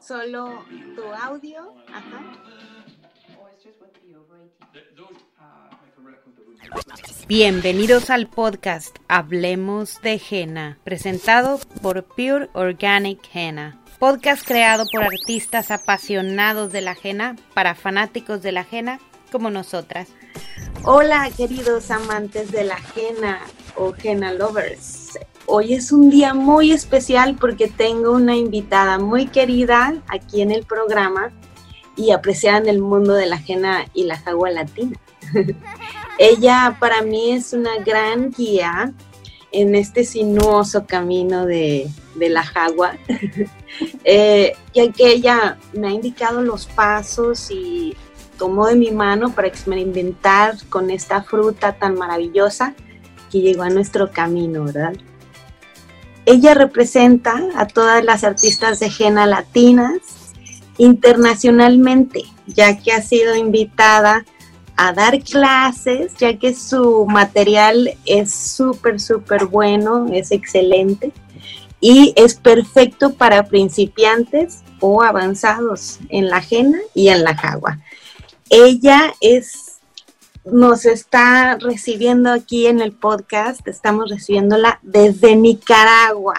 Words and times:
solo 0.00 0.64
tu 0.94 1.02
audio. 1.02 1.74
Ajá. 1.92 2.32
Bienvenidos 7.26 8.10
al 8.10 8.26
podcast 8.26 8.96
Hablemos 9.08 10.00
de 10.00 10.20
Henna, 10.30 10.78
presentado 10.84 11.58
por 11.82 12.04
Pure 12.04 12.48
Organic 12.54 13.20
Henna. 13.32 13.82
Podcast 13.98 14.46
creado 14.46 14.84
por 14.90 15.02
artistas 15.02 15.70
apasionados 15.70 16.72
de 16.72 16.80
la 16.80 16.96
henna 17.02 17.36
para 17.52 17.74
fanáticos 17.74 18.42
de 18.42 18.52
la 18.52 18.66
henna 18.70 19.00
como 19.32 19.50
nosotras. 19.50 20.08
Hola, 20.84 21.28
queridos 21.36 21.90
amantes 21.90 22.52
de 22.52 22.64
la 22.64 22.78
henna 22.94 23.40
o 23.76 23.92
henna 24.02 24.32
lovers. 24.32 25.18
Hoy 25.50 25.72
es 25.72 25.92
un 25.92 26.10
día 26.10 26.34
muy 26.34 26.72
especial 26.72 27.34
porque 27.40 27.68
tengo 27.68 28.12
una 28.12 28.36
invitada 28.36 28.98
muy 28.98 29.28
querida 29.28 29.94
aquí 30.06 30.42
en 30.42 30.50
el 30.50 30.66
programa 30.66 31.30
y 31.96 32.10
apreciada 32.10 32.58
en 32.58 32.68
el 32.68 32.80
mundo 32.80 33.14
de 33.14 33.24
la 33.24 33.40
henna 33.48 33.86
y 33.94 34.04
la 34.04 34.18
jagua 34.18 34.50
latina. 34.50 35.00
Ella 36.18 36.76
para 36.78 37.00
mí 37.00 37.32
es 37.32 37.54
una 37.54 37.78
gran 37.78 38.30
guía 38.30 38.92
en 39.50 39.74
este 39.74 40.04
sinuoso 40.04 40.84
camino 40.84 41.46
de, 41.46 41.88
la 42.14 42.44
jagua, 42.44 42.98
eh, 44.04 44.52
ya 44.74 44.92
que 44.92 45.12
ella 45.12 45.56
me 45.72 45.88
ha 45.88 45.92
indicado 45.92 46.42
los 46.42 46.66
pasos 46.66 47.50
y 47.50 47.96
tomó 48.36 48.66
de 48.66 48.76
mi 48.76 48.90
mano 48.90 49.34
para 49.34 49.48
experimentar 49.48 50.56
con 50.68 50.90
esta 50.90 51.22
fruta 51.22 51.72
tan 51.72 51.94
maravillosa 51.94 52.74
que 53.30 53.40
llegó 53.40 53.62
a 53.62 53.70
nuestro 53.70 54.10
camino, 54.10 54.64
¿verdad? 54.64 54.92
Ella 56.30 56.52
representa 56.52 57.42
a 57.56 57.66
todas 57.66 58.04
las 58.04 58.22
artistas 58.22 58.80
de 58.80 58.92
henna 58.98 59.24
latinas 59.26 60.34
internacionalmente, 60.76 62.22
ya 62.46 62.76
que 62.76 62.92
ha 62.92 63.00
sido 63.00 63.34
invitada 63.34 64.26
a 64.76 64.92
dar 64.92 65.22
clases, 65.22 66.14
ya 66.18 66.38
que 66.38 66.52
su 66.52 67.06
material 67.06 67.96
es 68.04 68.30
súper, 68.30 69.00
súper 69.00 69.46
bueno, 69.46 70.06
es 70.12 70.30
excelente 70.30 71.12
y 71.80 72.12
es 72.14 72.34
perfecto 72.34 73.14
para 73.14 73.44
principiantes 73.44 74.58
o 74.80 75.02
avanzados 75.02 75.98
en 76.10 76.28
la 76.28 76.44
henna 76.46 76.80
y 76.92 77.08
en 77.08 77.24
la 77.24 77.34
jagua. 77.38 77.78
Ella 78.50 79.14
es, 79.22 79.67
nos 80.52 80.84
está 80.84 81.56
recibiendo 81.56 82.30
aquí 82.30 82.66
en 82.66 82.80
el 82.80 82.92
podcast, 82.92 83.66
estamos 83.66 84.10
recibiéndola 84.10 84.78
desde 84.82 85.36
Nicaragua. 85.36 86.34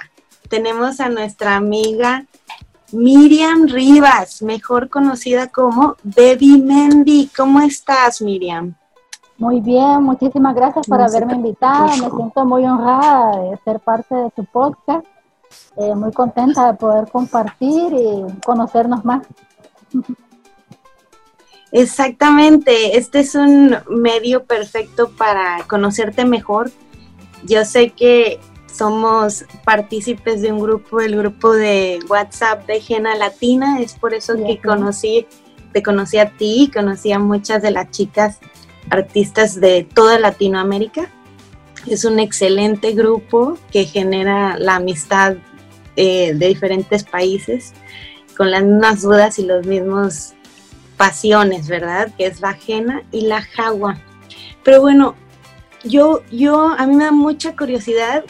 Tenemos 0.50 1.00
a 1.00 1.10
nuestra 1.10 1.56
amiga 1.56 2.26
Miriam 2.92 3.68
Rivas, 3.68 4.42
mejor 4.42 4.90
conocida 4.90 5.48
como 5.48 5.96
Baby 6.04 6.62
Mendy. 6.62 7.30
¿Cómo 7.36 7.62
estás, 7.62 8.22
Miriam? 8.22 8.76
Muy 9.38 9.62
bien, 9.62 10.04
muchísimas 10.04 10.56
gracias 10.56 10.88
por 10.88 11.02
haberme 11.02 11.34
invitado. 11.34 11.88
Me 11.88 12.10
siento 12.10 12.46
muy 12.46 12.66
honrada 12.66 13.40
de 13.42 13.58
ser 13.64 13.80
parte 13.80 14.16
de 14.16 14.32
tu 14.32 14.44
podcast. 14.46 15.06
Eh, 15.78 15.96
muy 15.96 16.12
contenta 16.12 16.68
de 16.68 16.74
poder 16.78 17.10
compartir 17.10 17.94
y 17.94 18.42
conocernos 18.42 19.06
más. 19.06 19.26
Exactamente, 21.72 22.98
este 22.98 23.20
es 23.20 23.36
un 23.36 23.78
medio 23.90 24.44
perfecto 24.44 25.10
para 25.10 25.64
conocerte 25.68 26.26
mejor. 26.26 26.72
Yo 27.44 27.64
sé 27.64 27.92
que 27.92 28.40
somos 28.74 29.46
partícipes 29.66 30.42
de 30.42 30.52
un 30.52 30.60
grupo, 30.60 31.00
el 31.00 31.16
grupo 31.16 31.54
de 31.54 32.00
WhatsApp 32.10 32.66
de 32.66 32.82
Gena 32.82 33.16
Latina, 33.16 33.80
es 33.82 33.94
por 33.94 34.14
eso 34.14 34.36
que 34.36 34.60
conocí, 34.60 35.28
te 35.72 35.84
conocí 35.84 36.18
a 36.18 36.32
ti, 36.38 36.72
conocí 36.74 37.12
a 37.12 37.20
muchas 37.20 37.62
de 37.62 37.72
las 37.72 37.92
chicas 37.92 38.40
artistas 38.90 39.60
de 39.60 39.84
toda 39.84 40.20
Latinoamérica. 40.20 41.10
Es 41.88 42.04
un 42.04 42.20
excelente 42.20 42.94
grupo 42.94 43.58
que 43.72 43.86
genera 43.86 44.58
la 44.58 44.76
amistad 44.78 45.38
eh, 45.96 46.34
de 46.34 46.48
diferentes 46.48 47.04
países 47.04 47.74
con 48.36 48.52
las 48.52 48.64
mismas 48.64 49.02
dudas 49.02 49.38
y 49.38 49.46
los 49.46 49.66
mismos 49.66 50.34
pasiones, 51.00 51.68
¿verdad? 51.68 52.12
Que 52.16 52.28
es 52.28 52.42
la 52.42 52.50
ajena 52.50 53.02
y 53.12 53.22
la 53.22 53.42
jagua. 53.42 53.98
Pero 54.64 54.82
bueno, 54.82 55.16
yo, 55.84 56.20
yo, 56.30 56.68
a 56.78 56.86
mí 56.86 56.96
me 56.96 57.06
da 57.06 57.12
mucha 57.12 57.56
curiosidad 57.56 58.24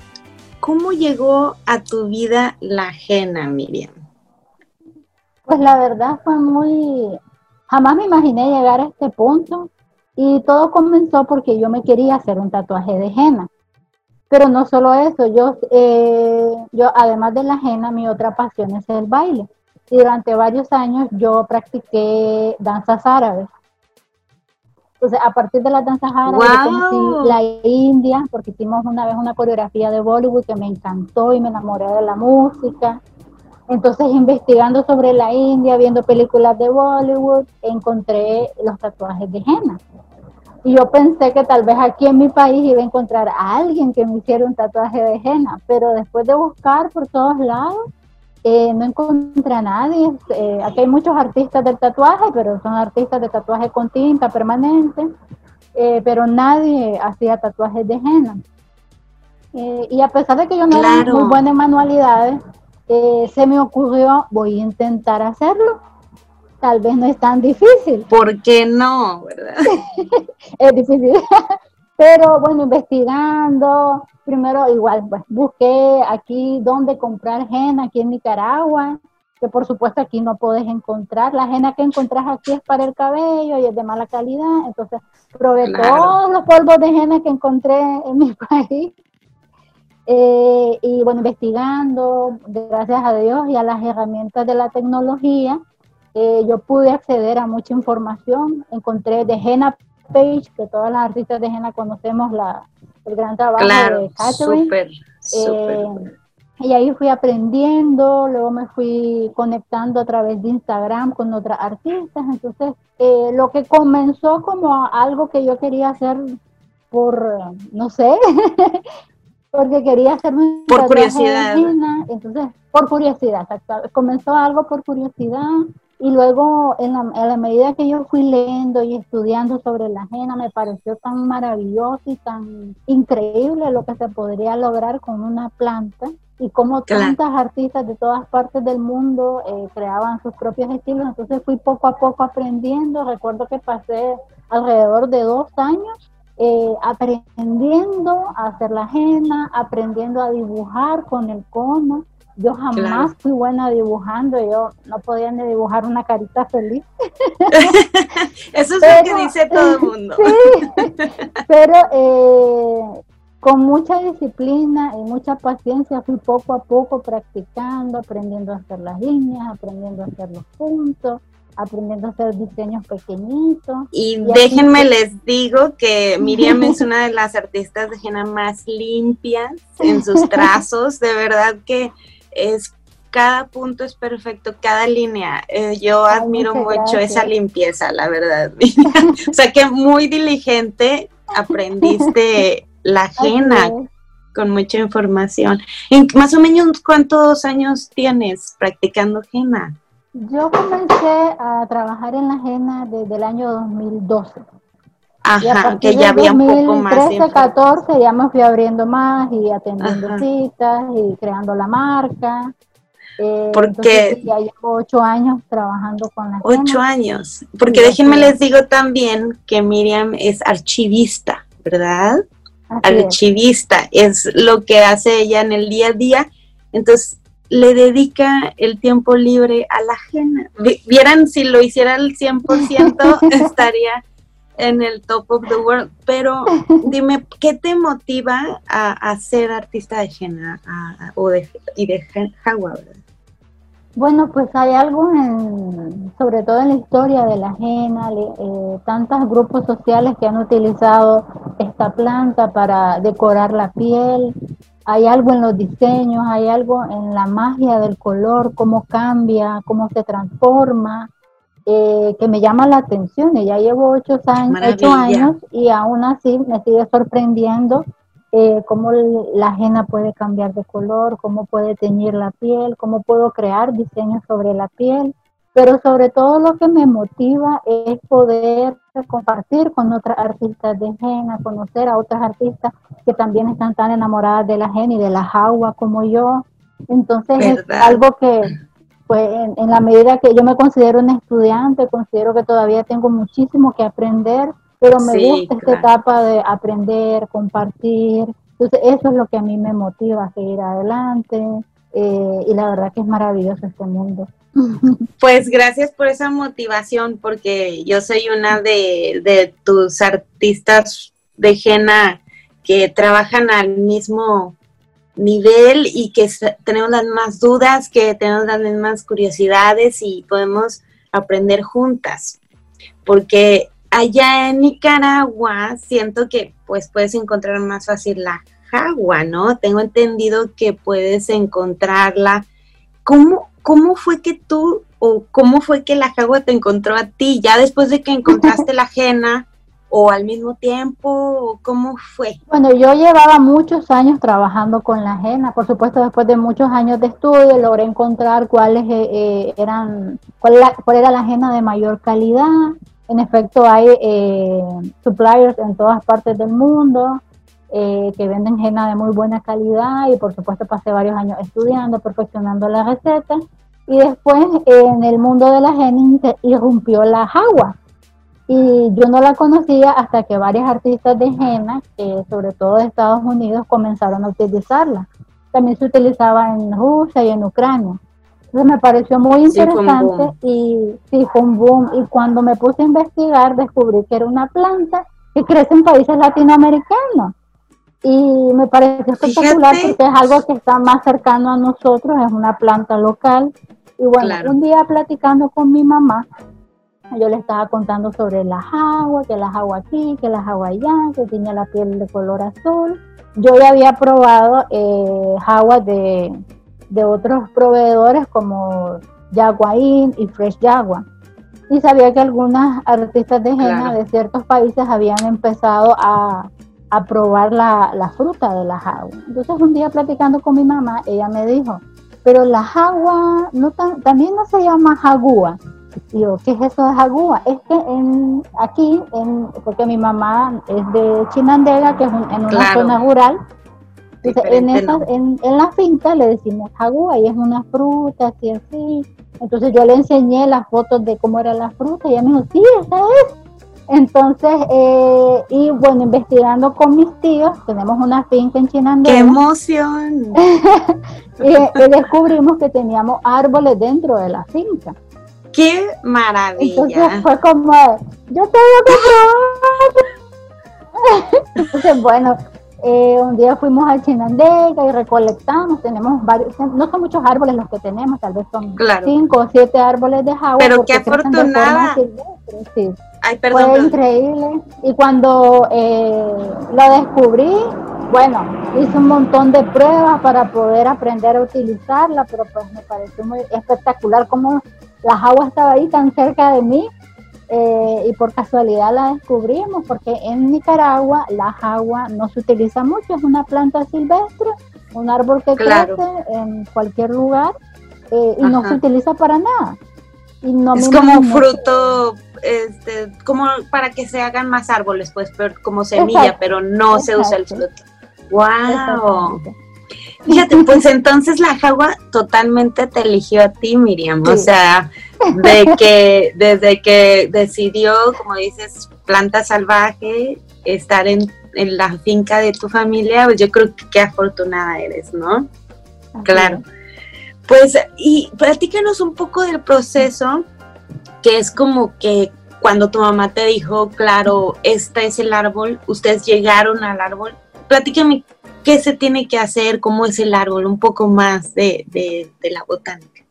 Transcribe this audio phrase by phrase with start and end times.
[0.60, 3.94] ¿Cómo llegó a tu vida la ajena, Miriam?
[5.46, 7.18] Pues la verdad fue muy...
[7.68, 9.70] Jamás me imaginé llegar a este punto
[10.16, 13.48] y todo comenzó porque yo me quería hacer un tatuaje de henna.
[14.28, 18.88] Pero no solo eso, yo, eh, yo además de la henna, mi otra pasión es
[18.90, 19.48] el baile.
[19.92, 23.48] Y durante varios años yo practiqué danzas árabes.
[24.94, 26.50] Entonces, a partir de la danza árabes,
[27.24, 31.48] la India, porque hicimos una vez una coreografía de Bollywood que me encantó y me
[31.48, 33.02] enamoré de la música.
[33.70, 39.78] Entonces, investigando sobre la India, viendo películas de Bollywood, encontré los tatuajes de henna.
[40.66, 43.94] Y yo pensé que tal vez aquí en mi país iba a encontrar a alguien
[43.94, 47.78] que me hiciera un tatuaje de henna, pero después de buscar por todos lados,
[48.44, 50.12] eh, no encontré a nadie.
[50.30, 55.08] Eh, aquí hay muchos artistas del tatuaje, pero son artistas de tatuaje con tinta permanente,
[55.74, 58.38] eh, pero nadie hacía tatuajes de henna.
[59.90, 62.42] y a pesar de que yo no era muy buena en manualidades,
[63.34, 65.82] se me ocurrió, voy a intentar hacerlo.
[66.60, 68.06] Tal vez no es tan difícil.
[68.10, 69.24] ¿Por qué no?
[70.60, 71.14] es difícil.
[72.00, 79.02] pero bueno, investigando, primero igual, pues busqué aquí dónde comprar henna aquí en Nicaragua,
[79.38, 81.34] que por supuesto aquí no puedes encontrar.
[81.34, 84.66] La henna que encontrás aquí es para el cabello y es de mala calidad.
[84.66, 85.02] Entonces
[85.38, 88.94] probé todos los polvos de henna que encontré en mi país.
[90.06, 95.60] Eh, y bueno, investigando, gracias a Dios y a las herramientas de la tecnología,
[96.14, 98.66] eh, yo pude acceder a mucha información.
[98.72, 99.76] Encontré de Henna
[100.12, 102.64] Page, que todas las artistas de henna conocemos la,
[103.06, 104.90] el gran trabajo de Catherine.
[105.36, 105.86] Eh,
[106.62, 112.24] y ahí fui aprendiendo, luego me fui conectando a través de Instagram con otras artistas.
[112.32, 116.18] Entonces, eh, lo que comenzó como algo que yo quería hacer
[116.90, 118.14] por, no sé,
[119.52, 121.56] porque quería hacerme por curiosidad.
[122.10, 123.48] entonces, por curiosidad,
[123.94, 125.48] comenzó algo por curiosidad
[126.02, 130.50] y luego, en la, medida que yo fui leyendo y estudiando sobre la ajena, me
[130.50, 136.08] pareció tan maravilloso y tan increíble lo que se podría lograr con una planta
[136.40, 141.06] y cómo tantas artistas de todas partes del mundo eh, creaban sus propios estilos.
[141.06, 143.04] Entonces fui poco a poco aprendiendo.
[143.04, 144.16] Recuerdo que pasé
[144.48, 151.44] alrededor de dos años eh, aprendiendo a hacer la ajena, aprendiendo a dibujar con el
[151.50, 152.06] cono
[152.42, 156.84] Yo jamás fui buena dibujando, yo no podía ni dibujar una carita feliz.
[158.54, 160.16] Eso es lo que dice todo el mundo.
[161.50, 163.02] pero eh,
[163.42, 168.98] con mucha disciplina y mucha paciencia fui poco a poco practicando, aprendiendo a hacer las
[169.02, 171.20] líneas, aprendiendo a hacer los puntos,
[171.58, 173.80] aprendiendo a hacer diseños pequeñitos.
[173.92, 179.52] Y, déjenme les digo que Miriam es una de las artistas de henna más limpias
[179.80, 181.92] en sus trazos, de verdad que
[182.32, 182.74] es
[183.12, 185.44] cada punto es perfecto, cada línea.
[185.48, 188.52] Eh, yo admiro mucho esa limpieza, la verdad.
[189.30, 193.72] o sea que muy diligente aprendiste la henna
[194.34, 195.60] con mucha información.
[196.14, 199.76] más o menos cuántos años tienes practicando henna?
[200.14, 204.42] Yo comencé a trabajar en la henna desde el año 2012.
[205.30, 206.96] Ajá, que ya había un poco más.
[206.96, 212.54] 2013, 14 ya me fui abriendo más y atendiendo citas y creando la marca.
[213.20, 217.46] Eh, porque ya llevo ocho años trabajando con la Ocho años.
[217.60, 222.20] Porque déjenme les digo también que Miriam es archivista, ¿verdad?
[222.84, 224.30] archivista, es.
[224.36, 226.30] lo que hace ella en el día a día.
[226.72, 230.50] Entonces, le dedica el tiempo libre a la ajena.
[230.86, 234.04] Vieran si lo hiciera al 100%, estaría
[234.60, 235.90] en el top of the world.
[236.06, 236.46] Pero
[236.86, 240.62] dime, ¿qué te motiva a, ser artista de henna
[241.16, 242.02] o de, y de
[242.44, 242.80] jaguar?
[243.96, 249.28] Bueno, pues hay algo, en, sobre todo en la historia de la henna, eh, tantos
[249.28, 251.26] grupos sociales que han utilizado
[251.58, 254.34] esta planta para decorar la piel.
[254.86, 259.90] Hay algo en los diseños, hay algo en la magia del color, cómo cambia, cómo
[259.90, 261.10] se transforma,
[261.66, 263.36] eh, que me llama la atención.
[263.38, 267.86] Y ya llevo ocho años, ocho años y aún así me sigue sorprendiendo
[268.32, 273.32] eh, cómo la ajena puede cambiar de color, cómo puede teñir la piel, cómo puedo
[273.32, 275.16] crear diseños sobre la piel,
[275.54, 278.78] pero sobre todo lo que me motiva es poder
[279.08, 282.72] compartir con otras artistas de henna, conocer a otras artistas
[283.04, 286.46] que también están tan enamoradas de la henna y de la jagua como yo.
[286.88, 288.42] Entonces es algo que,
[289.10, 289.28] pues
[289.58, 293.82] en, la medida que yo me considero un estudiante, considero que todavía tengo muchísimo que
[293.82, 298.26] aprender, pero me gusta esta etapa de aprender, compartir.
[298.52, 301.44] Entonces, eso es lo que a mí me motiva a seguir adelante.
[301.94, 304.28] Eh, y la verdad que es maravilloso este mundo.
[305.20, 312.22] Pues gracias por esa motivación, porque yo soy una de, de tus artistas de Jena
[312.64, 314.56] que trabajan al mismo
[315.16, 316.30] nivel y que
[316.64, 322.40] tenemos las más dudas, que tenemos las mismas curiosidades y podemos aprender juntas.
[323.06, 329.58] Porque allá en Nicaragua siento que pues puedes encontrar más fácil la jagua, ¿no?
[329.58, 332.46] Tengo entendido que puedes encontrarla.
[333.04, 337.42] ¿Cómo, cómo fue que tú o cómo fue que la jagua te encontró a ti?
[337.44, 339.49] Ya después de que encontraste la ajena
[339.90, 342.40] o al mismo tiempo, ¿cómo fue?
[342.48, 347.00] Bueno, yo llevaba muchos años trabajando con la ajena, por supuesto después de muchos años
[347.00, 350.56] de estudio logré encontrar cuáles eh, eh, eran, cuál,
[350.86, 352.48] cuál era la ajena de mayor calidad,
[353.10, 354.64] en efecto, hay eh,
[355.04, 357.20] suppliers en todas partes del mundo
[357.72, 361.98] eh, que venden henna de muy buena calidad y por supuesto pasé varios años estudiando,
[361.98, 363.36] perfeccionando la receta.
[363.88, 367.78] Y después en el mundo de la henna irrumpió la jagua.
[368.52, 371.84] Y yo no la conocía hasta que varios artistas de henna,
[372.32, 375.08] sobre todo de Estados Unidos, comenzaron a utilizarla.
[375.52, 378.00] También se utilizaba en Rusia y en Ucrania.
[378.46, 381.92] Entonces me pareció muy interesante y sí, fue un boom.
[381.94, 386.18] Y cuando me puse a investigar, descubrí que era una planta que crece en países
[386.18, 387.36] latinoamericanos.
[388.02, 392.58] Y me pareció espectacular porque es algo que está más cercano a nosotros, es una
[392.58, 393.54] planta local.
[394.00, 396.26] Y bueno, un día platicando con mi mamá,
[397.18, 400.94] yo le estaba contando sobre las aguas, que las aguas aquí, que las aguas allá,
[401.16, 403.00] que tenía la piel de color azul.
[403.36, 406.32] Yo ya había probado eh, aguas de
[406.90, 409.00] de otros proveedores como
[409.34, 411.06] Jaguain y Fresh Jagua.
[411.70, 416.50] Y sabía que algunas artistas de henna de ciertos países habían empezado a,
[416.90, 419.16] a probar la, la, fruta de la jagua.
[419.28, 421.80] Entonces un día platicando con mi mamá, ella me dijo,
[422.24, 423.72] pero la jagua no
[424.04, 425.58] también no se llama jagua.
[426.12, 427.42] Y yo, ¿qué es eso de jagua?
[427.46, 432.74] Es que en, aquí, en, porque mi mamá es de Chinandega, que es en una
[432.74, 433.40] zona rural,
[434.24, 439.02] en, en, la finca le decimos jagua y es una fruta, así, así.
[439.40, 442.46] Entonces yo le enseñé las fotos de cómo era la fruta y ella me dijo,
[442.52, 443.36] sí, esa es.
[443.92, 449.16] Entonces, eh, y bueno, investigando con mis tíos, tenemos una finca en Chinandega.
[449.16, 450.34] ¡Qué emoción!
[451.40, 454.94] y, y, descubrimos que teníamos árboles dentro de la finca.
[455.60, 456.84] ¡Qué maravilla!
[456.84, 457.74] Entonces fue como,
[458.30, 458.78] yo tengo
[461.26, 461.62] que.
[461.62, 462.38] Entonces, bueno,
[462.82, 467.68] eh, un día fuimos a Chinandega y recolectamos, tenemos varios, no son muchos árboles los
[467.68, 468.74] que tenemos, tal vez son
[469.04, 470.60] cinco o siete árboles de jagua.
[470.60, 471.96] Pero qué afortunada.
[472.74, 472.94] sí.
[473.22, 474.62] Ay, perdón, Fue increíble.
[474.84, 477.54] Y cuando eh, lo descubrí,
[478.14, 478.46] bueno,
[478.80, 483.40] hice un montón de pruebas para poder aprender a utilizarla, pero pues me pareció muy
[483.52, 484.62] espectacular cómo
[485.04, 486.88] la agua estaba ahí tan cerca de mí
[487.50, 493.16] eh, y por casualidad la descubrimos porque en Nicaragua la agua no se utiliza mucho,
[493.16, 494.50] es una planta silvestre,
[494.94, 497.54] un árbol que crece en cualquier lugar
[498.12, 499.78] eh, y no se utiliza para nada.
[500.42, 505.32] Y no es como un fruto, este, como para que se hagan más árboles, pues,
[505.36, 507.84] pero como semilla, pero no se usa el fruto.
[508.32, 509.42] ¡Wow!
[510.30, 514.24] Fíjate, pues entonces la jagua totalmente te eligió a ti, Miriam.
[514.28, 514.92] O sea,
[515.36, 522.70] de que desde que decidió, como dices, planta salvaje, estar en, la finca de tu
[522.70, 525.48] familia, pues yo creo que qué afortunada eres, ¿no?
[526.24, 526.62] claro.
[527.48, 530.46] Pues, y platícanos un poco del proceso,
[531.24, 532.32] que es como que
[532.62, 537.34] cuando tu mamá te dijo, claro, este es el árbol, ustedes llegaron al árbol.
[537.68, 538.24] Platícame
[538.64, 542.64] qué se tiene que hacer, cómo es el árbol, un poco más de, de, la
[542.68, 543.24] botánica.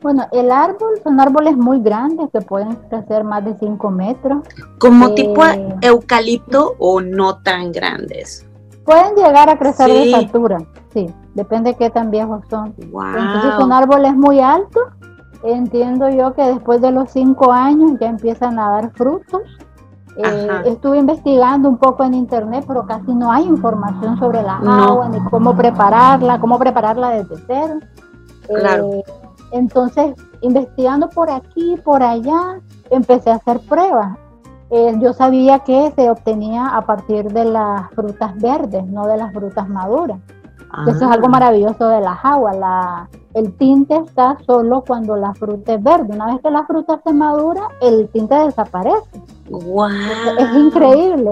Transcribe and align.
Bueno, 0.00 0.26
el 0.32 0.50
árbol 0.50 1.00
son 1.02 1.18
árboles 1.18 1.56
muy 1.56 1.80
grandes 1.80 2.28
que 2.30 2.40
pueden 2.40 2.74
crecer 2.90 3.24
más 3.24 3.44
de 3.44 3.56
5 3.58 3.90
metros. 3.90 4.44
¿Como 4.78 5.08
eh, 5.08 5.14
tipo 5.14 5.42
eucalipto 5.80 6.74
o 6.78 7.00
no 7.00 7.38
tan 7.42 7.72
grandes? 7.72 8.46
Pueden 8.84 9.14
llegar 9.14 9.48
a 9.48 9.58
crecer 9.58 9.88
de 9.88 10.08
esa 10.08 10.18
altura, 10.18 10.58
sí, 10.92 11.06
depende 11.32 11.70
de 11.70 11.76
qué 11.78 11.88
tan 11.88 12.10
viejos 12.10 12.44
son. 12.50 12.74
Entonces 12.78 13.54
son 13.58 13.72
árboles 13.72 14.14
muy 14.14 14.40
altos. 14.40 14.82
Entiendo 15.42 16.08
yo 16.10 16.34
que 16.34 16.42
después 16.42 16.80
de 16.80 16.90
los 16.90 17.10
5 17.10 17.52
años 17.52 17.92
ya 17.98 18.08
empiezan 18.08 18.58
a 18.58 18.70
dar 18.70 18.92
frutos 18.92 19.42
eh, 20.16 20.62
estuve 20.66 20.98
investigando 20.98 21.68
un 21.68 21.76
poco 21.76 22.04
en 22.04 22.14
internet, 22.14 22.64
pero 22.66 22.86
casi 22.86 23.12
no 23.14 23.32
hay 23.32 23.44
información 23.44 24.18
sobre 24.18 24.42
la 24.42 24.56
agua, 24.56 25.08
ni 25.08 25.18
cómo 25.24 25.56
prepararla, 25.56 26.40
cómo 26.40 26.58
prepararla 26.58 27.10
desde 27.10 27.36
cero. 27.46 27.80
Claro. 28.46 28.92
Eh, 28.92 29.04
entonces, 29.52 30.14
investigando 30.40 31.08
por 31.10 31.30
aquí, 31.30 31.76
por 31.84 32.02
allá, 32.02 32.60
empecé 32.90 33.30
a 33.30 33.36
hacer 33.36 33.60
pruebas. 33.60 34.16
Eh, 34.70 34.94
yo 35.00 35.12
sabía 35.12 35.60
que 35.60 35.92
se 35.94 36.10
obtenía 36.10 36.76
a 36.76 36.84
partir 36.86 37.32
de 37.32 37.44
las 37.44 37.90
frutas 37.92 38.36
verdes, 38.40 38.84
no 38.86 39.06
de 39.06 39.16
las 39.16 39.32
frutas 39.32 39.68
maduras. 39.68 40.18
Eso 40.86 41.04
es 41.04 41.10
algo 41.10 41.26
ah. 41.26 41.30
maravilloso 41.30 41.88
de 41.88 42.00
las 42.00 42.18
aguas. 42.22 42.56
La, 42.56 43.08
el 43.34 43.52
tinte 43.56 43.96
está 43.96 44.36
solo 44.46 44.82
cuando 44.86 45.16
la 45.16 45.34
fruta 45.34 45.74
es 45.74 45.82
verde. 45.82 46.14
Una 46.14 46.26
vez 46.26 46.40
que 46.40 46.50
la 46.50 46.64
fruta 46.64 47.00
se 47.04 47.12
madura, 47.12 47.68
el 47.80 48.08
tinte 48.08 48.34
desaparece. 48.34 49.22
Wow. 49.50 49.88
Es, 50.38 50.54
increíble. 50.56 51.30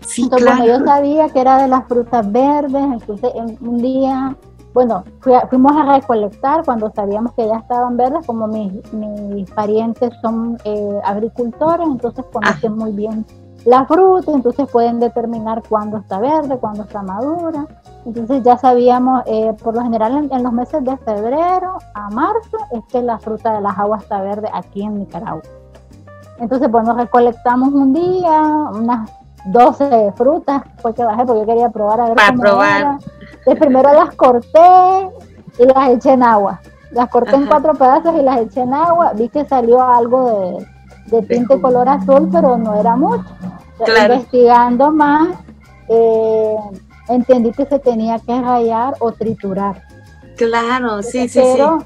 Sí, 0.00 0.28
claro. 0.28 0.64
yo 0.64 0.84
sabía 0.84 1.28
que 1.28 1.40
era 1.40 1.62
de 1.62 1.68
las 1.68 1.86
frutas 1.86 2.30
verdes, 2.32 2.82
entonces 2.82 3.30
en 3.34 3.58
un 3.60 3.76
día, 3.78 4.34
bueno, 4.72 5.04
fuimos 5.50 5.72
a 5.76 5.96
recolectar 5.96 6.64
cuando 6.64 6.90
sabíamos 6.94 7.34
que 7.34 7.46
ya 7.46 7.58
estaban 7.58 7.98
verdes, 7.98 8.26
como 8.26 8.46
mis, 8.46 8.72
mis 8.94 9.50
parientes 9.50 10.10
son 10.22 10.56
eh, 10.64 10.98
agricultores, 11.04 11.86
entonces 11.86 12.24
conocen 12.32 12.72
ah. 12.72 12.76
muy 12.76 12.92
bien 12.92 13.26
la 13.64 13.84
fruta, 13.86 14.32
entonces 14.32 14.68
pueden 14.70 15.00
determinar 15.00 15.62
cuándo 15.68 15.98
está 15.98 16.18
verde, 16.20 16.58
cuándo 16.58 16.84
está 16.84 17.02
madura. 17.02 17.66
Entonces 18.06 18.42
ya 18.42 18.56
sabíamos, 18.56 19.22
eh, 19.26 19.54
por 19.62 19.74
lo 19.74 19.82
general 19.82 20.28
en, 20.30 20.42
los 20.42 20.52
meses 20.52 20.84
de 20.84 20.96
febrero 20.98 21.78
a 21.94 22.08
marzo 22.10 22.56
es 22.72 22.82
que 22.90 23.02
la 23.02 23.18
fruta 23.18 23.52
de 23.54 23.60
las 23.60 23.78
aguas 23.78 24.02
está 24.02 24.20
verde 24.22 24.48
aquí 24.52 24.82
en 24.82 24.98
Nicaragua. 24.98 25.42
Entonces, 26.38 26.68
pues 26.70 26.84
nos 26.84 26.96
recolectamos 26.96 27.70
un 27.74 27.92
día, 27.92 28.40
unas 28.72 29.10
12 29.46 30.12
frutas, 30.14 30.62
porque 30.80 31.04
bajé 31.04 31.26
porque 31.26 31.40
yo 31.40 31.46
quería 31.46 31.68
probar 31.68 32.00
a 32.00 32.04
ver 32.06 32.14
Para 32.14 32.32
probar. 32.32 32.98
De 33.44 33.56
primero 33.56 33.92
las 33.92 34.14
corté 34.14 35.10
y 35.58 35.66
las 35.66 35.88
eché 35.90 36.12
en 36.12 36.22
agua. 36.22 36.60
Las 36.92 37.08
corté 37.08 37.34
en 37.34 37.46
cuatro 37.46 37.74
pedazos 37.74 38.14
y 38.18 38.22
las 38.22 38.38
eché 38.38 38.60
en 38.60 38.72
agua. 38.72 39.12
Vi 39.14 39.28
que 39.28 39.44
salió 39.44 39.82
algo 39.82 40.24
de, 40.30 40.66
de 41.10 41.22
tinte 41.22 41.60
color 41.60 41.88
azul, 41.88 42.28
pero 42.30 42.56
no 42.56 42.78
era 42.78 42.96
mucho. 42.96 43.24
Investigando 43.86 44.90
más, 44.90 45.28
eh, 45.88 46.56
entendí 47.08 47.52
que 47.52 47.66
se 47.66 47.78
tenía 47.78 48.18
que 48.18 48.40
rayar 48.40 48.94
o 49.00 49.12
triturar. 49.12 49.82
Claro, 50.36 51.02
sí, 51.02 51.28
sí, 51.28 51.40
pero, 51.42 51.78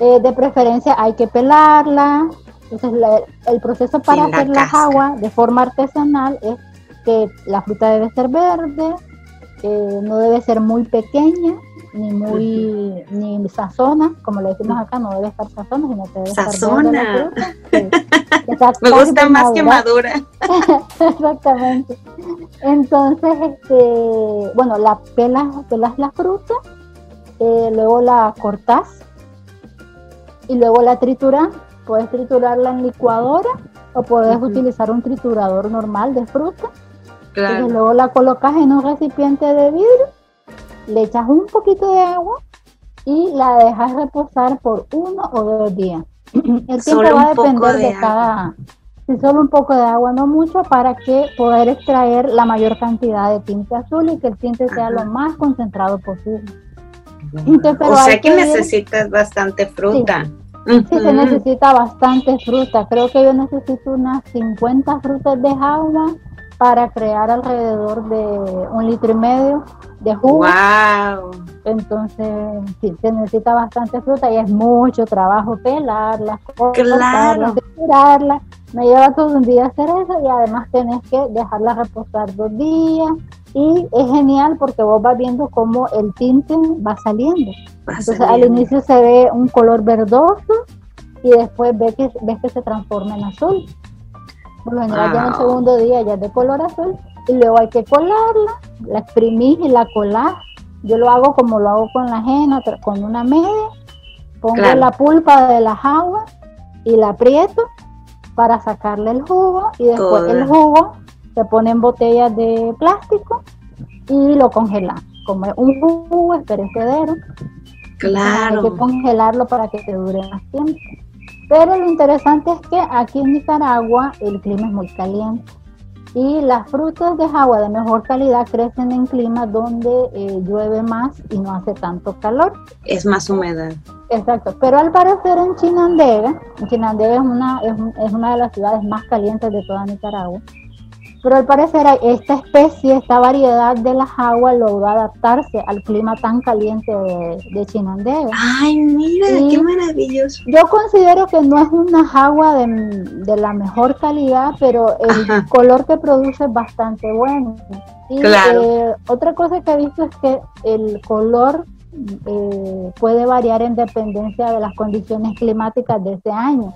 eh, 0.00 0.20
de 0.20 0.32
preferencia 0.32 0.94
hay 0.98 1.14
que 1.14 1.26
pelarla. 1.26 2.28
Entonces, 2.70 3.00
el 3.46 3.60
proceso 3.60 4.00
para 4.00 4.24
hacer 4.24 4.48
la 4.48 4.62
agua 4.62 5.14
de 5.18 5.30
forma 5.30 5.62
artesanal 5.62 6.38
es 6.42 6.56
que 7.04 7.28
la 7.46 7.62
fruta 7.62 7.90
debe 7.90 8.10
ser 8.10 8.28
verde, 8.28 8.94
eh, 9.62 10.00
no 10.02 10.18
debe 10.18 10.40
ser 10.40 10.60
muy 10.60 10.84
pequeña, 10.84 11.54
ni 11.96 12.12
muy 12.12 13.04
ni 13.10 13.48
sazona, 13.48 14.12
como 14.22 14.40
le 14.40 14.50
decimos 14.50 14.78
acá, 14.78 14.98
no 14.98 15.10
debe 15.10 15.28
estar 15.28 15.48
sazona, 15.50 15.88
sino 15.88 16.04
que 16.04 16.18
debe 16.18 16.30
sazona. 16.30 17.30
estar 18.46 18.74
Me 18.82 18.90
gusta 18.90 19.28
más 19.28 19.50
que 19.52 19.62
madura. 19.62 20.12
Exactamente. 21.00 21.98
Entonces, 22.62 23.32
este, 23.42 24.52
bueno, 24.54 24.78
la 24.78 24.98
pelas, 25.14 25.64
pelas 25.68 25.98
la 25.98 26.10
fruta, 26.10 26.54
eh, 27.40 27.70
luego 27.74 28.00
la 28.00 28.34
cortas 28.38 29.00
y 30.48 30.56
luego 30.56 30.82
la 30.82 30.98
trituras. 30.98 31.48
Puedes 31.86 32.10
triturarla 32.10 32.70
en 32.70 32.82
licuadora 32.82 33.50
o 33.94 34.02
puedes 34.02 34.36
utilizar 34.42 34.90
un 34.90 35.02
triturador 35.02 35.70
normal 35.70 36.14
de 36.14 36.26
fruta. 36.26 36.70
Claro. 37.32 37.68
luego 37.68 37.92
la 37.92 38.08
colocas 38.08 38.56
en 38.56 38.72
un 38.72 38.82
recipiente 38.82 39.44
de 39.44 39.70
vidrio 39.70 40.06
le 40.86 41.02
echas 41.02 41.28
un 41.28 41.46
poquito 41.46 41.92
de 41.92 42.00
agua 42.00 42.42
y 43.04 43.30
la 43.32 43.56
dejas 43.56 43.92
reposar 43.92 44.58
por 44.60 44.86
uno 44.92 45.30
o 45.32 45.42
dos 45.42 45.76
días. 45.76 46.02
El 46.32 46.84
tiempo 46.84 47.02
va 47.14 47.22
a 47.22 47.28
depender 47.34 47.76
de, 47.76 48.00
cada, 48.00 48.54
si 49.06 49.18
solo 49.18 49.40
un 49.40 49.48
poco 49.48 49.74
de 49.74 49.82
agua, 49.82 50.12
no 50.12 50.26
mucho, 50.26 50.62
para 50.62 50.94
que 50.96 51.26
poder 51.36 51.68
extraer 51.68 52.28
la 52.28 52.44
mayor 52.44 52.78
cantidad 52.78 53.30
de 53.30 53.40
tinte 53.40 53.74
azul 53.76 54.10
y 54.10 54.18
que 54.18 54.26
el 54.28 54.36
tinte 54.36 54.68
sea 54.68 54.90
lo 54.90 55.04
más 55.06 55.36
concentrado 55.36 55.98
posible. 55.98 56.52
o 57.32 57.96
sea 57.96 58.20
que, 58.20 58.34
necesitas 58.34 59.08
bastante 59.08 59.66
fruta. 59.66 60.24
Sí. 60.66 60.84
se 60.88 61.12
necesita 61.12 61.72
bastante 61.72 62.36
fruta. 62.44 62.88
Creo 62.88 63.08
que 63.08 63.22
yo 63.22 63.32
necesito 63.32 63.92
unas 63.92 64.24
50 64.32 65.00
frutas 65.00 65.40
de 65.40 65.50
agua 65.50 66.16
para 66.58 66.90
crear 66.90 67.30
alrededor 67.30 68.08
de 68.08 68.16
un 68.72 68.90
litro 68.90 69.12
y 69.12 69.14
medio 69.14 69.64
de 70.06 70.14
jugo. 70.14 70.38
Wow. 70.38 71.30
Entonces, 71.64 72.28
sí, 72.80 72.96
se 73.00 73.12
necesita 73.12 73.54
bastante 73.54 74.00
fruta 74.00 74.30
y 74.30 74.36
es 74.36 74.48
mucho 74.48 75.04
trabajo 75.04 75.58
pelarla, 75.62 76.38
cortarla, 76.56 77.54
claro. 77.74 78.40
Me 78.72 78.84
lleva 78.84 79.12
todo 79.14 79.36
un 79.36 79.42
día 79.42 79.66
hacer 79.66 79.88
eso 79.88 80.20
y 80.22 80.28
además 80.28 80.68
tenés 80.70 81.00
que 81.10 81.18
dejarla 81.30 81.74
reposar 81.74 82.34
dos 82.36 82.56
días. 82.56 83.10
Y 83.54 83.88
es 83.90 84.10
genial 84.10 84.56
porque 84.58 84.82
vos 84.82 85.00
vas 85.00 85.16
viendo 85.16 85.48
cómo 85.48 85.88
el 85.88 86.12
tinte 86.14 86.54
va 86.86 86.96
saliendo. 86.96 87.52
Entonces, 87.88 88.20
al 88.20 88.44
inicio 88.44 88.80
se 88.82 89.00
ve 89.00 89.28
un 89.32 89.48
color 89.48 89.82
verdoso 89.82 90.52
y 91.22 91.30
después 91.30 91.76
ves 91.78 91.94
que, 91.96 92.10
ves 92.22 92.38
que 92.42 92.48
se 92.50 92.62
transforma 92.62 93.16
en 93.16 93.24
azul. 93.24 93.64
Por 94.62 94.74
lo 94.74 94.82
general 94.82 95.12
ya 95.12 95.20
en 95.20 95.26
el 95.26 95.34
segundo 95.34 95.76
día 95.78 96.02
ya 96.02 96.14
es 96.14 96.20
de 96.20 96.30
color 96.30 96.60
azul 96.60 96.96
y 97.28 97.32
luego 97.34 97.58
hay 97.58 97.68
que 97.68 97.84
colarla, 97.84 98.60
la 98.80 99.00
exprimís 99.00 99.58
y 99.60 99.68
la 99.68 99.86
colás. 99.94 100.34
Yo 100.82 100.98
lo 100.98 101.10
hago 101.10 101.34
como 101.34 101.58
lo 101.58 101.68
hago 101.68 101.90
con 101.92 102.06
la 102.06 102.18
ajena, 102.18 102.62
con 102.82 103.02
una 103.02 103.24
media, 103.24 103.68
pongo 104.40 104.62
la 104.62 104.90
pulpa 104.92 105.48
de 105.48 105.60
las 105.60 105.78
aguas 105.82 106.24
y 106.84 106.96
la 106.96 107.10
aprieto 107.10 107.62
para 108.34 108.60
sacarle 108.60 109.10
el 109.10 109.22
jugo 109.22 109.70
y 109.78 109.86
después 109.86 110.30
el 110.30 110.46
jugo 110.46 110.92
se 111.34 111.44
pone 111.46 111.70
en 111.70 111.80
botellas 111.80 112.34
de 112.36 112.74
plástico 112.78 113.42
y 114.08 114.34
lo 114.34 114.50
congelan. 114.50 114.98
Como 115.26 115.46
es 115.46 115.52
un 115.56 115.80
jugo 115.80 116.34
es 116.34 116.44
perecedero, 116.44 117.14
claro. 117.98 118.60
hay 118.60 118.70
que 118.70 118.78
congelarlo 118.78 119.46
para 119.46 119.68
que 119.68 119.82
te 119.82 119.92
dure 119.92 120.20
más 120.30 120.42
tiempo. 120.52 120.78
Pero 121.48 121.76
lo 121.76 121.88
interesante 121.88 122.52
es 122.52 122.60
que 122.68 122.80
aquí 122.90 123.18
en 123.18 123.32
Nicaragua 123.32 124.12
el 124.20 124.40
clima 124.40 124.68
es 124.68 124.72
muy 124.72 124.88
caliente 124.94 125.52
y 126.16 126.40
las 126.40 126.70
frutas 126.70 127.18
de 127.18 127.24
agua 127.24 127.60
de 127.60 127.68
mejor 127.68 128.02
calidad 128.02 128.46
crecen 128.50 128.90
en 128.90 129.06
climas 129.06 129.52
donde 129.52 130.08
eh, 130.14 130.40
llueve 130.46 130.82
más 130.82 131.22
y 131.28 131.38
no 131.38 131.54
hace 131.54 131.74
tanto 131.74 132.18
calor. 132.20 132.54
Es 132.86 133.04
más 133.04 133.28
humedad. 133.28 133.74
Exacto, 134.08 134.56
pero 134.58 134.78
al 134.78 134.90
parecer 134.92 135.36
en 135.36 135.54
Chinandega, 135.56 136.40
Chinandega 136.70 137.16
es 137.16 137.20
una, 137.20 137.60
es, 137.62 137.74
es 138.06 138.12
una 138.14 138.32
de 138.32 138.38
las 138.38 138.52
ciudades 138.54 138.82
más 138.84 139.04
calientes 139.10 139.52
de 139.52 139.62
toda 139.66 139.84
Nicaragua, 139.84 140.40
pero 141.22 141.36
al 141.36 141.46
parecer 141.46 141.86
esta 142.02 142.34
especie, 142.34 142.96
esta 142.96 143.18
variedad 143.18 143.74
de 143.76 143.94
las 143.94 144.10
aguas 144.16 144.56
logró 144.56 144.86
adaptarse 144.86 145.62
al 145.66 145.82
clima 145.82 146.14
tan 146.16 146.40
caliente 146.40 146.90
de, 146.92 147.38
de 147.52 147.66
Chinandega. 147.66 148.30
Ay, 148.60 148.76
mira, 148.76 149.26
qué 149.50 149.60
maravilloso. 149.60 150.42
Yo 150.46 150.66
considero 150.68 151.26
que 151.26 151.40
no 151.40 151.58
es 151.58 151.68
una 151.70 152.08
agua 152.12 152.54
de, 152.54 153.36
la 153.36 153.52
mejor 153.52 153.98
calidad, 153.98 154.54
pero 154.58 154.96
el 155.00 155.46
color 155.48 155.84
que 155.86 155.96
produce 155.96 156.44
es 156.44 156.52
bastante 156.52 157.12
bueno. 157.12 157.56
Y 158.08 158.20
eh, 158.24 158.94
otra 159.08 159.34
cosa 159.34 159.60
que 159.60 159.72
he 159.72 159.76
visto 159.76 160.04
es 160.04 160.16
que 160.16 160.40
el 160.64 161.00
color 161.06 161.64
eh, 162.26 162.92
puede 163.00 163.26
variar 163.26 163.62
en 163.62 163.74
dependencia 163.74 164.52
de 164.52 164.60
las 164.60 164.74
condiciones 164.74 165.36
climáticas 165.38 166.02
de 166.04 166.14
ese 166.14 166.30
año. 166.30 166.72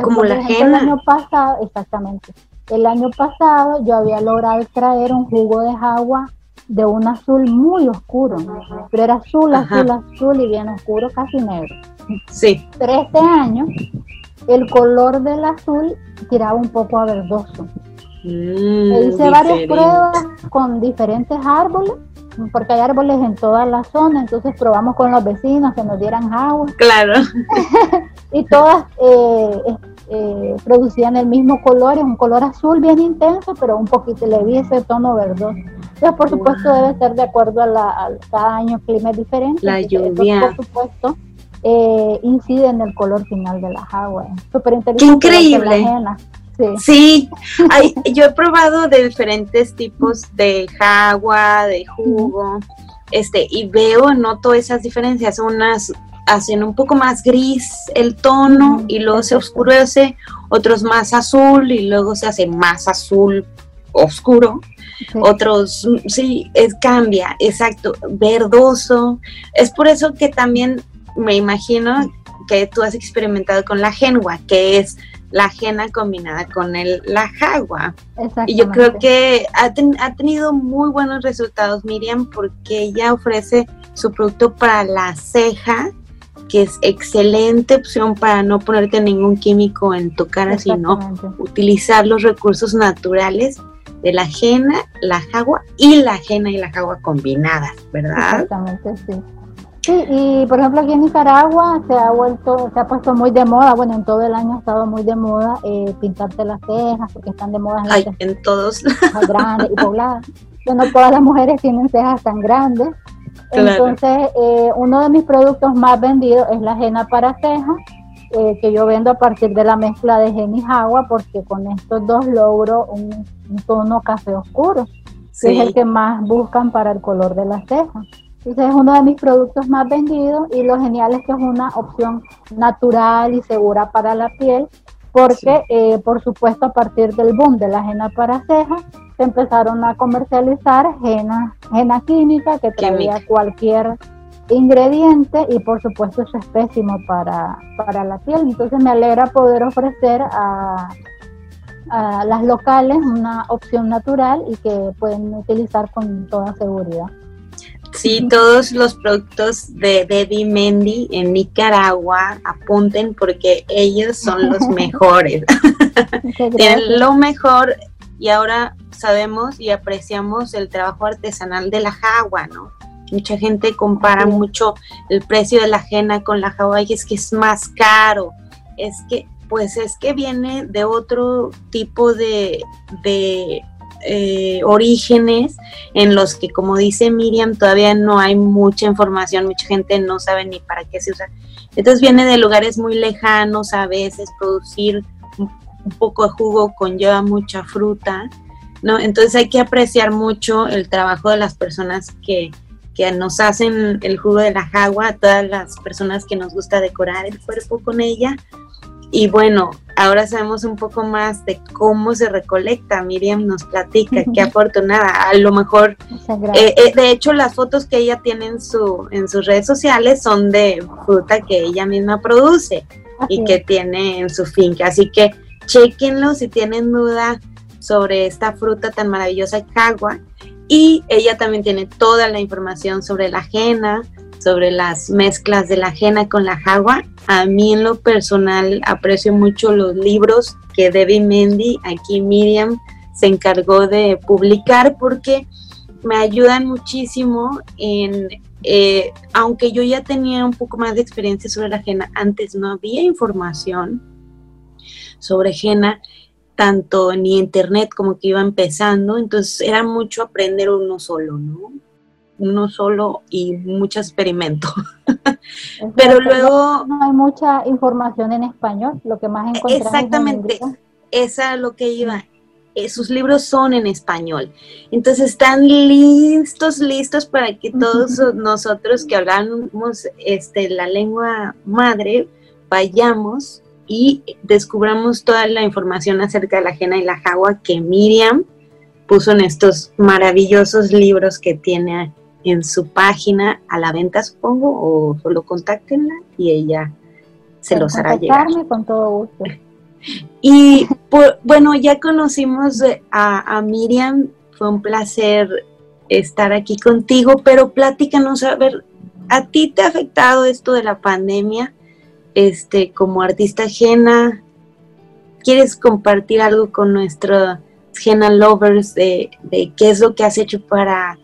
Como 0.00 0.22
la. 0.22 0.40
El 0.46 0.74
año 0.74 0.98
pasado, 1.04 1.58
exactamente. 1.62 2.32
El 2.70 2.86
año 2.86 3.10
pasado 3.16 3.84
yo 3.84 3.96
había 3.96 4.20
logrado 4.20 4.60
extraer 4.60 5.12
un 5.12 5.26
jugo 5.26 5.60
de 5.62 5.74
agua 5.80 6.30
de 6.68 6.84
un 6.84 7.06
azul 7.08 7.50
muy 7.50 7.88
oscuro, 7.88 8.36
pero 8.90 9.02
era 9.02 9.14
azul, 9.14 9.52
azul, 9.54 9.90
azul 9.90 10.40
y 10.40 10.46
bien 10.46 10.68
oscuro, 10.68 11.08
casi 11.10 11.38
negro. 11.38 11.74
Sí. 12.28 12.64
Pero 12.78 13.02
este 13.02 13.18
año 13.18 13.66
el 14.46 14.70
color 14.70 15.20
del 15.20 15.44
azul 15.44 15.96
tiraba 16.28 16.54
un 16.54 16.68
poco 16.68 16.98
a 16.98 17.06
verdoso. 17.06 17.66
Mm, 18.22 19.08
hice 19.08 19.30
varias 19.30 19.66
pruebas 19.66 20.26
con 20.50 20.80
diferentes 20.80 21.38
árboles, 21.44 21.94
porque 22.52 22.72
hay 22.72 22.80
árboles 22.80 23.16
en 23.20 23.34
toda 23.34 23.66
la 23.66 23.82
zona, 23.84 24.20
entonces 24.20 24.54
probamos 24.58 24.94
con 24.94 25.10
los 25.10 25.24
vecinos 25.24 25.74
que 25.74 25.82
nos 25.82 25.98
dieran 25.98 26.32
agua. 26.32 26.66
Claro. 26.76 27.14
y 28.32 28.44
todas 28.44 28.84
eh, 29.02 29.62
eh, 30.12 30.56
producían 30.64 31.16
el 31.16 31.26
mismo 31.26 31.62
color, 31.62 31.96
es 31.96 32.02
un 32.02 32.16
color 32.16 32.42
azul 32.42 32.80
bien 32.80 32.98
intenso, 32.98 33.54
pero 33.54 33.76
un 33.76 33.86
poquito 33.86 34.26
le 34.26 34.42
vi 34.42 34.58
ese 34.58 34.82
tono 34.82 35.14
verdoso. 35.14 35.56
Entonces, 35.56 36.12
por 36.16 36.28
supuesto, 36.28 36.72
debe 36.72 36.98
ser 36.98 37.14
de 37.14 37.22
acuerdo 37.22 37.62
a, 37.62 37.66
la, 37.66 38.10
cada 38.30 38.56
año 38.56 38.76
el 38.76 38.82
clima 38.82 39.10
es 39.10 39.18
diferente. 39.18 39.64
La 39.64 39.80
lluvia. 39.80 40.40
por 40.40 40.66
supuesto, 40.66 41.16
eh, 41.62 42.20
incide 42.24 42.66
en 42.66 42.80
el 42.80 42.92
color 42.94 43.24
final 43.26 43.60
de 43.60 43.72
las 43.72 43.84
aguas. 43.92 44.28
Súper 44.50 44.72
interesante. 44.72 45.28
¡Qué 45.28 45.28
increíble! 45.28 45.86
Sí, 46.78 47.30
yo 48.12 48.24
he 48.24 48.32
probado 48.32 48.88
de 48.88 49.08
diferentes 49.08 49.74
tipos 49.74 50.24
de 50.34 50.66
agua, 50.80 51.66
de 51.66 51.86
jugo, 51.86 52.58
este, 53.10 53.46
y 53.48 53.66
veo, 53.66 54.12
noto 54.14 54.52
esas 54.54 54.82
diferencias, 54.82 55.38
unas 55.38 55.92
hacen 56.26 56.62
un 56.62 56.74
poco 56.74 56.94
más 56.94 57.22
gris 57.22 57.70
el 57.94 58.14
tono 58.16 58.84
y 58.88 58.98
luego 59.00 59.22
se 59.22 59.36
oscurece, 59.36 60.16
otros 60.48 60.82
más 60.82 61.12
azul 61.12 61.70
y 61.70 61.88
luego 61.88 62.14
se 62.14 62.26
hace 62.26 62.46
más 62.46 62.88
azul 62.88 63.46
oscuro, 63.92 64.60
otros 65.22 65.88
sí, 66.06 66.50
es, 66.54 66.74
cambia, 66.80 67.36
exacto, 67.38 67.92
verdoso. 68.10 69.20
Es 69.54 69.70
por 69.70 69.88
eso 69.88 70.14
que 70.14 70.28
también 70.28 70.82
me 71.16 71.34
imagino 71.34 72.10
que 72.48 72.66
tú 72.66 72.82
has 72.82 72.94
experimentado 72.94 73.64
con 73.64 73.80
la 73.80 73.92
genua, 73.92 74.38
que 74.46 74.78
es 74.78 74.96
la 75.30 75.44
ajena 75.44 75.88
combinada 75.90 76.46
con 76.46 76.74
el, 76.74 77.02
la 77.06 77.28
jagua. 77.28 77.94
Y 78.46 78.56
yo 78.56 78.70
creo 78.70 78.98
que 78.98 79.46
ha, 79.54 79.72
ha, 80.00 80.14
tenido 80.14 80.52
muy 80.52 80.90
buenos 80.90 81.22
resultados, 81.22 81.84
Miriam, 81.84 82.28
porque 82.28 82.82
ella 82.82 83.12
ofrece 83.12 83.66
su 83.94 84.10
producto 84.10 84.54
para 84.54 84.84
la 84.84 85.14
ceja 85.14 85.90
que 86.48 86.62
es 86.62 86.78
excelente 86.82 87.76
opción 87.76 88.14
para 88.14 88.42
no 88.42 88.58
ponerte 88.58 89.00
ningún 89.00 89.36
químico 89.36 89.94
en 89.94 90.14
tu 90.14 90.26
cara, 90.26 90.58
sino 90.58 90.98
utilizar 91.38 92.06
los 92.06 92.22
recursos 92.22 92.74
naturales 92.74 93.60
de 94.02 94.12
la 94.12 94.22
ajena, 94.22 94.76
la 95.02 95.20
jagua 95.32 95.62
y 95.76 96.02
la 96.02 96.14
ajena 96.14 96.50
y 96.50 96.56
la 96.56 96.70
jagua 96.70 96.98
combinadas, 97.02 97.72
¿verdad? 97.92 98.42
Exactamente, 98.42 98.96
sí. 99.06 99.22
Sí, 99.82 100.04
y 100.10 100.46
por 100.46 100.60
ejemplo 100.60 100.82
aquí 100.82 100.92
en 100.92 101.00
Nicaragua 101.00 101.82
se 101.88 101.94
ha 101.94 102.10
vuelto, 102.10 102.70
se 102.74 102.80
ha 102.80 102.86
puesto 102.86 103.14
muy 103.14 103.30
de 103.30 103.46
moda, 103.46 103.74
bueno, 103.74 103.94
en 103.94 104.04
todo 104.04 104.20
el 104.20 104.34
año 104.34 104.56
ha 104.56 104.58
estado 104.58 104.84
muy 104.86 105.02
de 105.02 105.16
moda 105.16 105.58
eh, 105.62 105.94
pintarte 106.00 106.44
las 106.44 106.60
cejas, 106.60 107.10
porque 107.12 107.30
están 107.30 107.50
de 107.50 107.58
moda 107.58 107.82
en, 107.84 107.90
Ay, 107.90 108.06
en 108.18 108.42
todos. 108.42 108.82
grandes 109.26 109.70
y 109.70 109.74
pobladas. 109.74 110.26
Bueno, 110.66 110.84
todas 110.92 111.10
las 111.10 111.22
mujeres 111.22 111.62
tienen 111.62 111.88
cejas 111.88 112.22
tan 112.22 112.40
grandes, 112.40 112.88
entonces, 113.52 114.28
eh, 114.36 114.70
uno 114.76 115.00
de 115.00 115.08
mis 115.08 115.24
productos 115.24 115.74
más 115.74 116.00
vendidos 116.00 116.46
es 116.52 116.60
la 116.60 116.72
ajena 116.72 117.06
para 117.06 117.34
cejas, 117.34 117.76
eh, 118.32 118.58
que 118.60 118.72
yo 118.72 118.86
vendo 118.86 119.10
a 119.10 119.14
partir 119.14 119.52
de 119.54 119.64
la 119.64 119.76
mezcla 119.76 120.18
de 120.18 120.32
gen 120.32 120.54
y 120.54 120.64
agua, 120.68 121.06
porque 121.08 121.42
con 121.44 121.66
estos 121.72 122.06
dos 122.06 122.26
logro 122.26 122.86
un, 122.86 123.26
tono 123.66 124.00
café 124.02 124.34
oscuro, 124.34 124.86
que 125.40 125.52
es 125.52 125.66
el 125.66 125.74
que 125.74 125.84
más 125.84 126.22
buscan 126.22 126.70
para 126.70 126.92
el 126.92 127.00
color 127.00 127.34
de 127.34 127.44
las 127.44 127.64
cejas. 127.66 128.06
Entonces 128.44 128.68
es 128.68 128.74
uno 128.74 128.94
de 128.94 129.02
mis 129.02 129.20
productos 129.20 129.68
más 129.68 129.88
vendidos 129.88 130.48
y 130.52 130.62
lo 130.62 130.80
genial 130.80 131.12
es 131.12 131.26
que 131.26 131.32
es 131.32 131.38
una 131.38 131.68
opción 131.70 132.22
natural 132.56 133.34
y 133.34 133.42
segura 133.42 133.90
para 133.90 134.14
la 134.14 134.30
piel, 134.38 134.68
porque 135.12 135.64
eh, 135.68 135.98
por 135.98 136.22
supuesto 136.22 136.66
a 136.66 136.72
partir 136.72 137.14
del 137.14 137.34
boom 137.34 137.56
de 137.58 137.68
la 137.68 137.78
ajena 137.78 138.10
para 138.10 138.44
cejas, 138.46 138.82
empezaron 139.18 139.84
a 139.84 139.96
comercializar 139.96 140.86
henna, 141.02 142.02
química 142.06 142.58
que 142.58 142.70
traía 142.72 143.24
cualquier 143.26 143.98
ingrediente 144.48 145.46
y 145.48 145.58
por 145.60 145.80
supuesto 145.80 146.22
eso 146.22 146.38
es 146.38 146.46
pésimo 146.46 146.98
para, 147.06 147.58
para 147.76 148.04
la 148.04 148.18
piel. 148.18 148.40
Entonces 148.42 148.82
me 148.82 148.90
alegra 148.90 149.26
poder 149.26 149.62
ofrecer 149.62 150.22
a, 150.22 150.88
a 151.90 152.24
las 152.24 152.42
locales 152.42 152.98
una 152.98 153.44
opción 153.48 153.88
natural 153.88 154.42
y 154.48 154.56
que 154.56 154.92
pueden 154.98 155.34
utilizar 155.34 155.90
con 155.90 156.26
toda 156.26 156.54
seguridad. 156.54 157.06
Sí, 157.92 158.26
todos 158.28 158.72
los 158.72 158.94
productos 158.94 159.74
de 159.76 160.06
Debbie 160.06 160.44
Mendy 160.44 161.08
en 161.10 161.32
Nicaragua 161.32 162.40
apunten 162.44 163.14
porque 163.14 163.64
ellos 163.68 164.18
son 164.18 164.50
los 164.50 164.60
mejores. 164.68 165.44
Tienen 166.56 166.98
lo 166.98 167.14
mejor 167.14 167.76
y 168.18 168.28
ahora 168.28 168.76
sabemos 168.90 169.58
y 169.58 169.70
apreciamos 169.70 170.54
el 170.54 170.68
trabajo 170.68 171.06
artesanal 171.06 171.70
de 171.70 171.80
la 171.80 171.92
jagua, 171.92 172.46
¿no? 172.46 172.70
Mucha 173.10 173.36
gente 173.36 173.74
compara 173.74 174.26
mucho 174.26 174.74
el 175.08 175.22
precio 175.22 175.60
de 175.60 175.66
la 175.66 175.78
ajena 175.78 176.22
con 176.22 176.40
la 176.40 176.52
jagua 176.52 176.82
y 176.82 176.92
es 176.92 177.04
que 177.04 177.16
es 177.16 177.32
más 177.32 177.68
caro. 177.70 178.32
Es 178.76 178.96
que, 179.08 179.26
pues 179.48 179.76
es 179.76 179.96
que 179.98 180.12
viene 180.12 180.64
de 180.66 180.84
otro 180.84 181.50
tipo 181.70 182.14
de, 182.14 182.62
de 183.02 183.62
eh, 184.04 184.60
orígenes 184.64 185.56
en 185.94 186.14
los 186.14 186.34
que, 186.34 186.50
como 186.50 186.76
dice 186.76 187.10
Miriam, 187.10 187.56
todavía 187.56 187.94
no 187.94 188.18
hay 188.18 188.36
mucha 188.36 188.86
información, 188.86 189.46
mucha 189.46 189.66
gente 189.66 189.98
no 189.98 190.18
sabe 190.18 190.44
ni 190.44 190.60
para 190.60 190.84
qué 190.84 191.00
se 191.00 191.12
usa. 191.12 191.30
Entonces 191.76 192.00
viene 192.00 192.24
de 192.24 192.38
lugares 192.38 192.78
muy 192.78 192.94
lejanos 192.94 193.72
a 193.72 193.86
veces, 193.86 194.28
producir 194.38 195.04
un 195.38 195.92
poco 195.98 196.24
de 196.24 196.30
jugo 196.30 196.74
conlleva 196.74 197.22
mucha 197.22 197.64
fruta, 197.64 198.28
¿no? 198.82 198.98
Entonces 198.98 199.34
hay 199.34 199.48
que 199.48 199.60
apreciar 199.60 200.10
mucho 200.10 200.66
el 200.66 200.88
trabajo 200.88 201.30
de 201.30 201.36
las 201.36 201.54
personas 201.54 202.14
que, 202.26 202.50
que 202.94 203.10
nos 203.12 203.40
hacen 203.40 203.98
el 204.02 204.18
jugo 204.18 204.36
de 204.36 204.52
la 204.52 204.66
jagua, 204.66 205.12
todas 205.14 205.46
las 205.48 205.76
personas 205.80 206.24
que 206.24 206.36
nos 206.36 206.52
gusta 206.52 206.80
decorar 206.80 207.26
el 207.26 207.40
cuerpo 207.40 207.78
con 207.78 208.00
ella. 208.00 208.36
Y 209.12 209.28
bueno, 209.28 209.70
ahora 209.96 210.26
sabemos 210.26 210.64
un 210.64 210.76
poco 210.76 211.02
más 211.02 211.44
de 211.44 211.60
cómo 211.72 212.14
se 212.14 212.28
recolecta. 212.28 213.02
Miriam 213.02 213.46
nos 213.46 213.64
platica, 213.64 214.24
qué 214.32 214.40
afortunada. 214.40 215.28
A 215.28 215.34
lo 215.34 215.52
mejor, 215.52 215.96
eh, 216.54 216.74
eh, 216.76 216.92
de 216.94 217.10
hecho, 217.10 217.32
las 217.32 217.54
fotos 217.54 217.86
que 217.86 217.98
ella 217.98 218.20
tiene 218.22 218.46
en, 218.46 218.60
su, 218.60 219.08
en 219.10 219.28
sus 219.28 219.46
redes 219.46 219.66
sociales 219.66 220.22
son 220.22 220.50
de 220.50 220.84
fruta 221.04 221.40
que 221.40 221.58
ella 221.58 221.86
misma 221.86 222.20
produce 222.20 222.86
y 223.28 223.44
que 223.44 223.58
tiene 223.58 224.20
en 224.20 224.30
su 224.30 224.46
finca. 224.46 224.86
Así 224.86 225.10
que 225.10 225.32
chequenlo 225.66 226.34
si 226.34 226.48
tienen 226.48 226.92
duda 226.92 227.40
sobre 227.80 228.26
esta 228.26 228.52
fruta 228.52 228.90
tan 228.90 229.08
maravillosa 229.08 229.64
jagua. 229.74 230.20
Y 230.68 231.02
ella 231.08 231.36
también 231.36 231.64
tiene 231.64 231.86
toda 231.86 232.28
la 232.28 232.38
información 232.38 233.02
sobre 233.02 233.28
la 233.28 233.38
ajena, 233.38 234.02
sobre 234.40 234.70
las 234.70 235.10
mezclas 235.10 235.68
de 235.68 235.76
la 235.76 235.88
ajena 235.88 236.28
con 236.28 236.44
la 236.44 236.58
jagua. 236.58 237.04
A 237.26 237.46
mí 237.46 237.74
en 237.74 237.84
lo 237.84 237.96
personal 238.00 238.80
aprecio 238.86 239.32
mucho 239.32 239.72
los 239.72 239.94
libros 239.94 240.56
que 240.74 240.90
Debbie 240.90 241.20
Mendy, 241.20 241.78
aquí 241.84 242.20
Miriam, 242.20 242.78
se 243.14 243.26
encargó 243.26 243.86
de 243.86 244.18
publicar 244.26 244.96
porque 244.98 245.46
me 246.02 246.16
ayudan 246.16 246.66
muchísimo 246.66 247.60
en, 247.76 248.28
eh, 248.62 249.12
aunque 249.34 249.72
yo 249.72 249.82
ya 249.82 250.02
tenía 250.02 250.44
un 250.44 250.52
poco 250.52 250.78
más 250.78 250.94
de 250.94 251.02
experiencia 251.02 251.50
sobre 251.50 251.68
la 251.68 251.76
ajena, 251.76 252.10
antes 252.14 252.54
no 252.54 252.72
había 252.72 253.02
información 253.02 254.02
sobre 255.18 255.50
ajena, 255.50 256.00
tanto 256.56 257.14
ni 257.14 257.38
internet 257.38 257.90
como 257.94 258.18
que 258.18 258.28
iba 258.28 258.40
empezando, 258.40 259.18
entonces 259.18 259.60
era 259.60 259.82
mucho 259.82 260.22
aprender 260.22 260.70
uno 260.70 260.98
solo, 260.98 261.38
¿no? 261.38 261.72
Uno 262.40 262.68
solo 262.68 263.22
y 263.30 263.52
mucho 263.52 264.00
experimento. 264.00 264.68
Pero 265.96 266.20
luego... 266.20 266.84
No 266.86 267.04
hay 267.04 267.12
mucha 267.12 267.64
información 267.66 268.32
en 268.32 268.44
español, 268.44 269.00
lo 269.04 269.18
que 269.18 269.28
más 269.28 269.54
encontramos. 269.54 269.86
Exactamente, 269.86 270.58
esa 271.12 271.54
es 271.54 271.60
lo 271.60 271.76
que 271.76 271.92
iba. 271.92 272.24
Eh, 272.74 272.88
sus 272.88 273.10
libros 273.10 273.44
son 273.44 273.74
en 273.74 273.86
español. 273.86 274.52
Entonces 274.90 275.30
están 275.30 275.66
listos, 275.66 276.78
listos 276.78 277.26
para 277.26 277.58
que 277.58 277.72
todos 277.72 278.34
nosotros 278.34 279.04
que 279.04 279.16
hablamos 279.16 280.06
este, 280.18 280.70
la 280.70 280.86
lengua 280.86 281.56
madre 281.64 282.28
vayamos 282.68 283.62
y 283.88 284.22
descubramos 284.44 285.24
toda 285.24 285.48
la 285.48 285.62
información 285.62 286.20
acerca 286.20 286.58
de 286.58 286.62
la 286.62 286.70
ajena 286.70 286.96
y 286.96 287.02
la 287.02 287.18
jagua 287.18 287.60
que 287.60 287.80
Miriam 287.80 288.44
puso 289.08 289.32
en 289.32 289.40
estos 289.40 289.92
maravillosos 289.96 290.92
libros 290.92 291.40
que 291.40 291.54
tiene 291.54 292.14
en 292.44 292.64
su 292.64 292.88
página 292.88 293.60
a 293.68 293.78
la 293.78 293.92
venta, 293.92 294.22
supongo, 294.22 294.70
o 294.70 295.18
solo 295.20 295.42
contáctenla 295.42 296.14
y 296.38 296.50
ella 296.50 296.92
se 297.60 297.78
los 297.78 297.96
hará 297.96 298.16
llegar. 298.16 298.46
con 298.68 298.84
todo 298.84 299.10
gusto. 299.10 299.44
Y 300.40 300.88
bueno, 301.42 301.74
ya 301.74 302.00
conocimos 302.00 302.82
a, 303.10 303.60
Miriam, 303.60 304.28
fue 304.56 304.70
un 304.70 304.80
placer 304.80 305.66
estar 306.08 306.54
aquí 306.54 306.78
contigo, 306.78 307.42
pero 307.44 307.72
pláticanos, 307.72 308.42
a 308.42 308.56
ver, 308.56 308.86
¿a 309.28 309.48
ti 309.48 309.68
te 309.68 309.82
ha 309.82 309.88
afectado 309.88 310.46
esto 310.46 310.72
de 310.72 310.84
la 310.84 311.02
pandemia? 311.02 311.74
Este, 312.34 312.92
como 312.92 313.20
artista 313.20 313.64
ajena, 313.64 314.42
¿quieres 315.44 315.76
compartir 315.76 316.40
algo 316.40 316.72
con 316.72 316.94
nuestros 316.94 317.58
Jena 317.94 318.30
Lovers 318.30 318.94
de, 318.94 319.30
qué 319.76 319.90
es 319.90 320.00
lo 320.00 320.14
que 320.14 320.24
has 320.24 320.38
hecho 320.38 320.60
para, 320.60 321.18